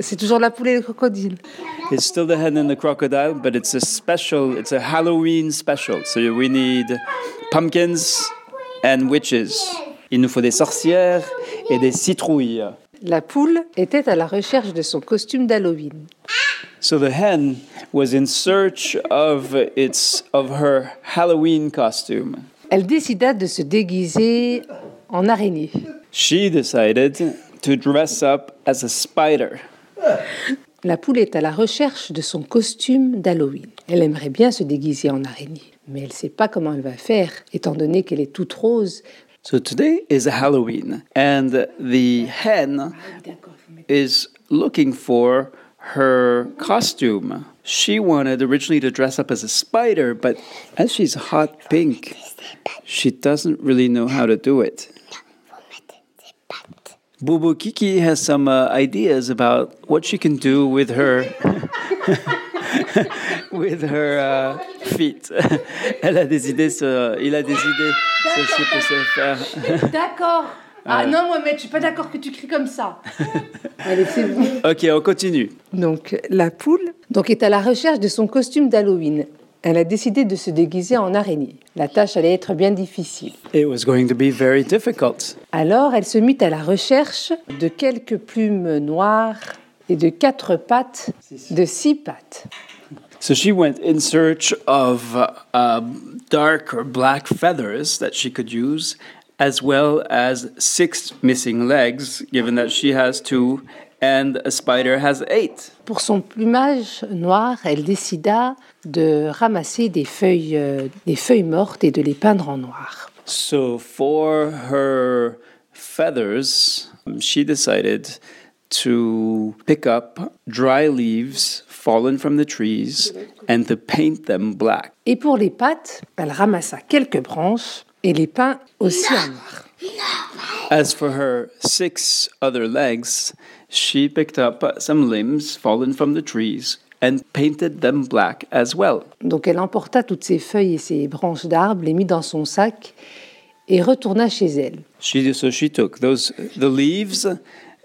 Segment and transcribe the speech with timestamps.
[0.00, 1.36] C'est toujours la poule et le crocodile.
[1.90, 6.02] It's still the hen and the crocodile, but it's a special, it's a Halloween special.
[6.06, 6.98] So we need
[7.50, 8.22] pumpkins
[8.82, 9.52] and witches.
[10.10, 11.22] Il nous faut des sorcières
[11.68, 12.64] et des citrouilles.
[13.02, 16.06] La poule était à la recherche de son costume d'Halloween.
[16.80, 17.56] So the hen
[17.92, 22.36] was in search of its of her Halloween costume.
[22.70, 24.62] Elle décida de se déguiser
[25.10, 25.70] en araignée.
[26.10, 29.60] She decided to dress up as a spider.
[30.84, 33.68] La poule est à la recherche de son costume d'Halloween.
[33.88, 36.92] Elle aimerait bien se déguiser en araignée, mais elle ne sait pas comment elle va
[36.92, 39.02] faire, étant donné qu'elle est toute rose.
[39.44, 42.92] So today is Halloween, and the hen
[43.88, 45.50] is looking for
[45.94, 47.44] her costume.
[47.64, 50.36] She wanted originally to dress up as a spider, but
[50.76, 52.16] as she's hot pink,
[52.84, 54.91] she doesn't really know how to do it.
[57.22, 61.24] Bubu Kiki has some uh, ideas about what she can do with her
[63.52, 64.58] with her uh,
[64.96, 65.30] feet.
[66.02, 67.92] Elle a des idées, sur- il a des idées
[68.34, 69.90] sur ce qu'il peut se faire.
[69.92, 70.46] D'accord.
[70.84, 73.00] Ah non, Mohamed, je suis pas d'accord que tu cries comme ça.
[73.78, 74.44] Allez, c'est bon.
[74.68, 75.52] Ok, on continue.
[75.72, 79.26] Donc, la poule donc, est à la recherche de son costume d'Halloween.
[79.62, 81.56] Elle a décidé de se déguiser en araignée.
[81.76, 83.32] La tâche allait être bien difficile.
[83.54, 85.36] It was going to be very difficult.
[85.52, 89.38] Alors, elle se mit à la recherche de quelques plumes noires
[89.88, 91.10] et de quatre pattes,
[91.50, 92.46] de six pattes.
[93.20, 95.16] So she went in search of
[95.54, 95.80] uh,
[96.28, 98.96] dark or black feathers that she could use,
[99.38, 103.62] as well as six missing legs, given that she has two
[104.02, 105.72] and a spider has eight.
[105.84, 111.92] Pour son plumage noir, elle décida de ramasser des feuilles, euh, des feuilles mortes et
[111.92, 113.10] de les peindre en noir.
[113.24, 115.38] So for her
[115.72, 118.18] feathers, she decided
[118.70, 123.12] to pick up dry leaves fallen from the trees
[123.48, 124.92] and to paint them black.
[125.06, 129.68] Et pour les pattes, elle ramassa quelques branches et les peint aussi en noir.
[130.72, 133.34] As for her six other legs,
[133.68, 139.02] she picked up some limbs fallen from the trees and painted them black as well.
[139.20, 142.94] Donc elle emporta toutes ces feuilles et ces branches d'arbres, les mit dans son sac
[143.68, 144.78] et retourna chez elle.
[144.98, 147.28] She so she took those the leaves,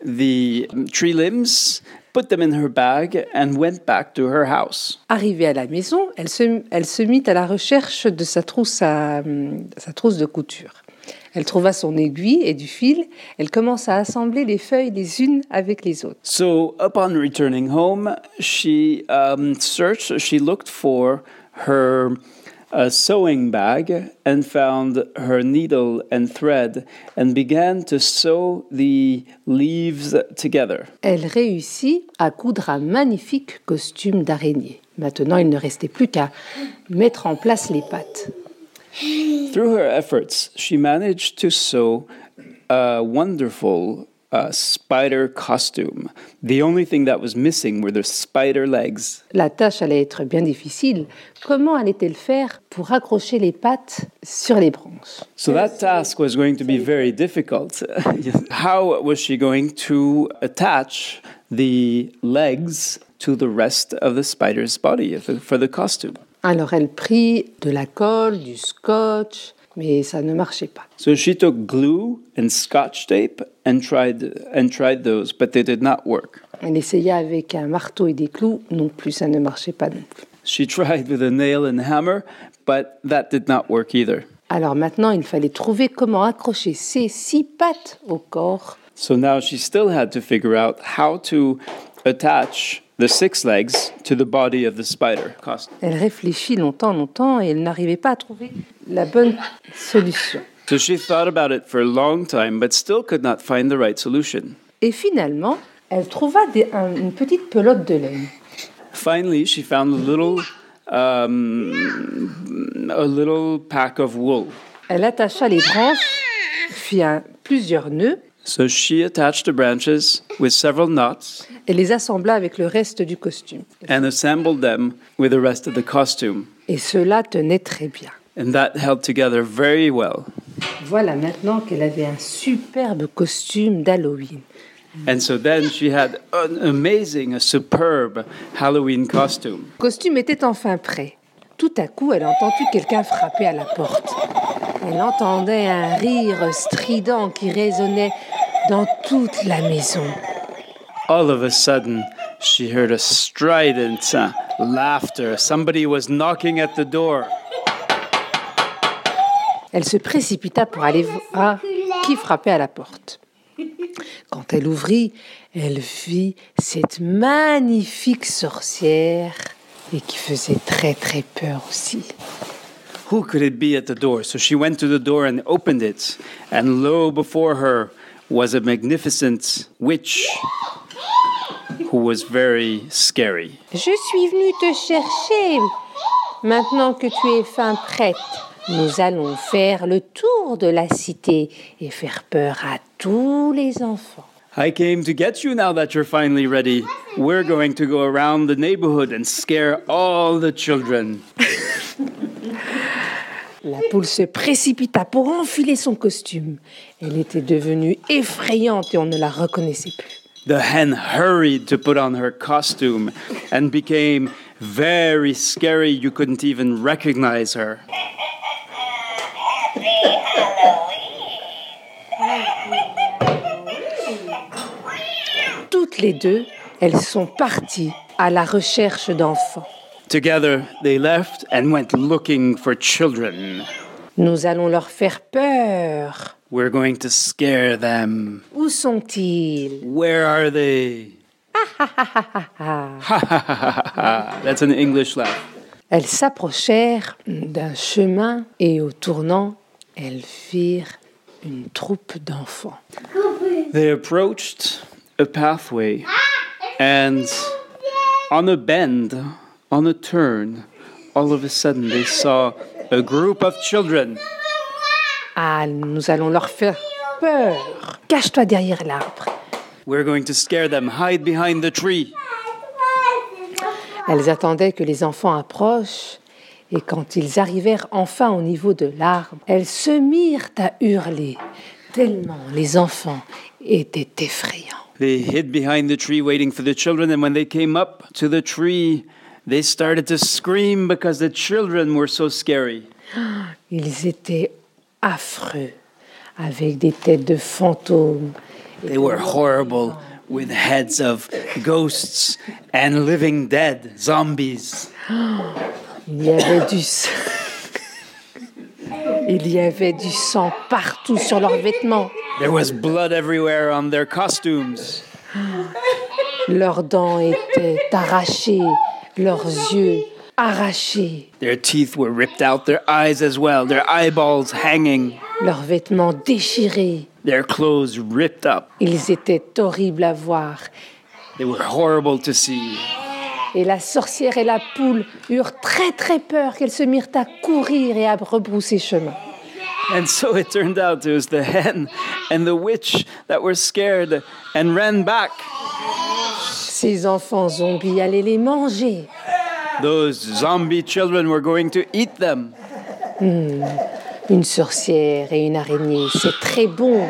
[0.06, 1.82] the tree limbs,
[2.14, 5.02] put them in her bag and went back to her house.
[5.10, 8.82] Arrivée à la maison, elle se, elle se mit à la recherche de sa trousse,
[8.82, 10.84] à, hum, sa trousse de couture.
[11.38, 13.06] Elle trouva son aiguille et du fil.
[13.38, 16.18] Elle commença à assembler les feuilles les unes avec les autres.
[16.24, 20.18] So upon returning home, she um, searched.
[20.18, 21.22] She looked for
[21.68, 22.14] her
[22.74, 30.18] uh, sewing bag and found her needle and thread and began to sew the leaves
[30.36, 30.86] together.
[31.04, 34.82] Elle réussit à coudre un magnifique costume d'araignée.
[34.98, 36.32] Maintenant, il ne restait plus qu'à
[36.90, 38.32] mettre en place les pattes.
[38.94, 42.08] Through her efforts, she managed to sew
[42.70, 46.10] a wonderful uh, spider costume.
[46.44, 49.24] The only thing that was missing were the spider legs.
[49.34, 51.08] La tâche allait être bien difficile.
[51.44, 56.58] Comment allait-elle faire pour accrocher les pattes sur les branches So that task was going
[56.58, 57.82] to be very difficult.
[58.52, 65.16] How was she going to attach the legs to the rest of the spider's body
[65.20, 66.16] for- for the costume?
[66.44, 70.84] Alors elle prit de la colle, du scotch, mais ça ne marchait pas.
[70.98, 75.82] So she took glue and scotch tape and tried and tried those, but they did
[75.82, 76.42] not work.
[76.62, 80.02] Elle essaya avec un marteau et des clous, non plus, ça ne marchait pas non
[80.10, 80.26] plus.
[80.44, 82.24] She tried with a nail and hammer,
[82.66, 84.24] but that did not work either.
[84.50, 88.78] Alors maintenant, il fallait trouver comment accrocher ces six pattes au corps.
[88.96, 91.60] So now she still had to figure out how to
[92.06, 95.36] attach the six legs to the body of the spider.
[95.82, 98.52] Elle réfléchit longtemps, longtemps, et elle n'arrivait pas à trouver
[98.90, 99.38] la bonne
[99.74, 100.42] solution.
[100.70, 103.78] So she thought about it for a long time, but still could not find the
[103.78, 104.56] right solution.
[104.82, 105.58] Et finalement,
[105.90, 108.28] elle trouva des- un- une petite pelote de laine.
[108.92, 110.44] Finally, she found a little,
[110.92, 111.72] um,
[112.90, 114.48] a little pack of wool.
[114.90, 116.00] Elle attacha les branches,
[116.70, 122.34] fit un- plusieurs nœuds So she attached the branches with several knots et les assembla
[122.34, 123.64] avec le reste du costume.
[123.90, 126.46] and assembled them with the rest of the costume.
[126.70, 128.10] Et cela tenait très bien.
[128.40, 130.24] And that held together very well.
[130.86, 134.40] Voilà maintenant qu'elle avait un superbe costume d'Halloween.
[135.06, 138.24] And so then she had an amazing, a superb
[138.58, 139.66] Halloween costume.
[139.78, 141.18] Le costume était enfin prêt.
[141.58, 144.10] Tout à coup, elle entendit quelqu'un frapper à la porte.
[144.90, 148.12] Elle entendait un rire strident qui résonnait
[148.70, 150.04] dans toute la maison.
[151.10, 152.06] All of a sudden,
[152.40, 155.38] she heard a strident uh, laughter.
[155.38, 157.26] Somebody was knocking at the door.
[159.74, 161.60] Elle se précipita pour aller voir
[162.06, 163.20] qui frappait à la porte.
[164.30, 165.12] Quand elle ouvrit,
[165.54, 169.34] elle vit cette magnifique sorcière
[169.94, 172.04] et qui faisait très très peur aussi.
[173.10, 174.24] Who could it be at the door?
[174.24, 176.18] So she went to the door and opened it,
[176.52, 177.90] and lo, before her
[178.30, 180.28] was a magnificent witch
[181.90, 183.58] who was very scary.
[183.72, 185.60] Je suis venue te chercher.
[186.44, 188.16] Maintenant que tu es fin prête,
[188.68, 191.50] nous allons faire le tour de la cité
[191.80, 194.28] et faire peur à tous les enfants.
[194.58, 196.84] I came to get you now that you're finally ready.
[197.16, 201.22] We're going to go around the neighborhood and scare all the children.
[203.68, 206.56] La poule se précipita pour enfiler son costume.
[207.02, 210.22] Elle était devenue effrayante et on ne la reconnaissait plus.
[210.48, 213.12] The hen hurried to put on her costume
[213.52, 214.30] and became
[214.62, 215.92] very scary.
[215.92, 217.80] You couldn't even recognize her.
[225.70, 226.46] Toutes les deux,
[226.80, 229.68] elles sont parties à la recherche d'enfants.
[230.10, 233.64] Together, they left and went looking for children.
[234.16, 236.36] Nous allons leur faire peur.
[236.50, 238.42] We're going to scare them.
[238.56, 241.12] Où sont-ils Where are they?
[244.44, 245.38] That's an English laugh.
[245.90, 249.56] Elles s'approchèrent d'un chemin et au tournant,
[249.96, 251.00] elles virent
[251.46, 252.80] une troupe d'enfants.
[253.74, 254.82] They approached
[255.20, 256.06] a pathway,
[256.80, 257.26] and
[258.32, 259.16] on a bend,
[259.72, 260.64] on a turn,
[261.16, 262.54] all of a sudden they saw
[262.92, 264.18] a group of children.
[265.36, 266.78] Ah, nous allons leur faire
[267.20, 267.56] peur.
[268.08, 269.26] Cache-toi derrière l'arbre.
[269.86, 270.90] We're going to scare them.
[270.90, 272.14] Hide behind the tree.
[274.08, 276.20] Elles attendaient que les enfants approchent
[276.72, 281.38] et quand ils arrivèrent enfin au niveau de l'arbre, elles se mirent à hurler,
[281.94, 283.22] tellement les enfants
[283.64, 284.76] étaient effrayants.
[285.00, 288.28] They hid behind the tree waiting for the children, and when they came up to
[288.28, 289.06] the tree,
[289.48, 292.84] they started to scream because the children were so scary.
[293.72, 294.52] Ils étaient
[295.02, 295.72] affreux,
[296.38, 298.34] avec des têtes de fantômes.
[298.84, 299.98] They were horrible
[300.30, 301.30] with heads of
[301.64, 302.38] ghosts
[302.74, 304.92] and living dead, zombies.
[306.08, 307.10] Il y avait du sang.
[309.30, 312.10] Il y avait du sang partout sur leurs vêtements.
[312.40, 315.02] There was blood everywhere on their costumes.
[316.48, 318.62] Leurs dents étaient arrachées,
[319.18, 320.04] leurs yeux
[320.38, 326.14] arrachés, Their teeth were ripped out, their eyes as well, their eyeballs hanging, leurs vêtements
[326.14, 327.08] déchirés.
[327.26, 328.70] their clothes ripped up.
[328.80, 330.60] Ils étaient horribles à voir.
[331.38, 332.78] They were horrible to see.
[333.56, 337.98] Et la sorcière et la poule eurent très très peur qu'elles se mirent à courir
[337.98, 339.14] et à rebrousser chemin.
[339.90, 341.88] And so it turned out it was the hen
[342.30, 344.22] and the witch that were scared
[344.54, 345.32] and ran back.
[346.80, 349.08] Ces enfants zombies allaient les manger.
[349.82, 352.54] Those zombie children were going to eat them.
[353.20, 357.02] Une sorcière et une araignée, c'est très bon.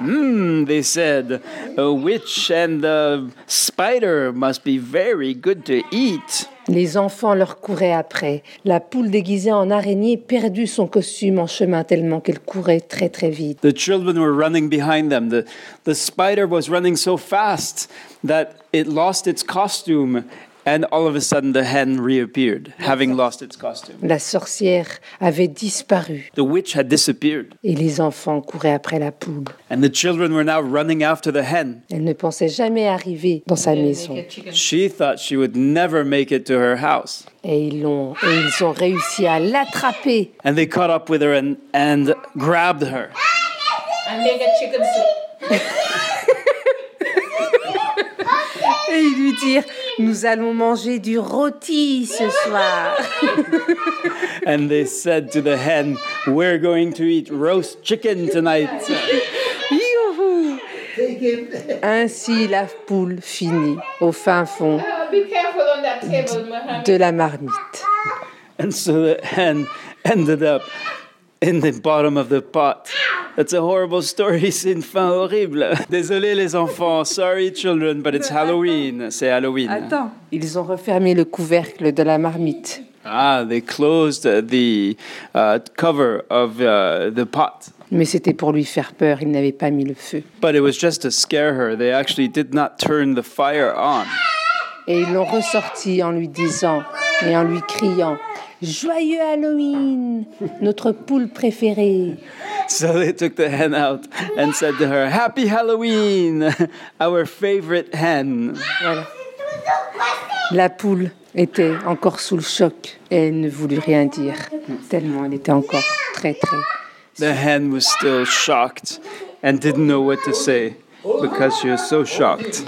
[0.00, 1.40] Hmm, they said,
[1.78, 6.46] a witch and a spider must be very good to eat.
[6.68, 8.42] Les enfants leur couraient après.
[8.64, 13.30] La poule déguisée en araignée perdut son costume en chemin tellement qu'elle courait très très
[13.30, 13.60] vite.
[13.60, 15.28] The children were running behind them.
[15.28, 15.44] The,
[15.84, 17.90] the spider was running so fast
[18.26, 20.24] that it lost its costume,
[20.66, 23.96] and all of a sudden the hen reappeared, having lost its costume.
[24.02, 24.86] La sorcière
[25.20, 29.44] avait disparu The witch had disappeared, et les enfants couraient après la poule.
[29.70, 31.82] and the children were now running after the hen.
[31.90, 34.16] Elle ne pensait jamais arriver dans sa maison.
[34.52, 37.24] She thought she would never make it to her house.
[37.42, 40.32] Et ils, l'ont, et ils ont réussi à l'attraper.
[40.44, 43.10] And they caught up with her and, and grabbed her.
[44.08, 45.60] and make a chicken soup.
[48.90, 49.64] Et ils lui dirent
[49.98, 52.96] Nous allons manger du rôti ce soir.
[54.46, 55.96] And they said to the hen,
[56.26, 58.68] We're going to eat roast chicken tonight.
[61.82, 64.80] Ainsi la poule finit au fin fond
[66.84, 67.84] de la marmite.
[68.58, 69.66] And so the hen
[70.04, 70.62] ended up
[71.40, 72.90] in the bottom of the pot.
[73.36, 75.70] That's a horrible story, c'est une fin horrible.
[75.90, 79.10] Désolé les enfants, sorry children, but it's Halloween.
[79.10, 79.68] C'est Halloween.
[79.70, 82.82] Attends, ils ont refermé le couvercle de la marmite.
[83.04, 84.96] Ah, they closed the
[85.34, 87.70] uh, cover of uh, the pot.
[87.90, 90.22] Mais c'était pour lui faire peur, il n'avait pas mis le feu.
[90.40, 91.76] But it was just to scare her.
[91.76, 94.04] They actually did not turn the fire on.
[94.86, 96.82] Et ils l'ont ressorti en lui disant
[97.26, 98.16] et en lui criant
[98.62, 100.24] Joyeux Halloween,
[100.60, 102.14] notre poule préférée.
[102.68, 104.06] So they took the hen out
[104.36, 106.54] and said to her, Happy Halloween,
[107.00, 108.56] our favorite hen.
[108.80, 109.06] Voilà.
[110.50, 114.36] La poule était encore sous le choc et elle ne voulut rien dire,
[114.88, 115.82] tellement elle était encore
[116.14, 116.58] très très.
[117.16, 119.00] The hen was still shocked
[119.42, 120.76] and didn't know what to say
[121.20, 122.64] because she was so shocked.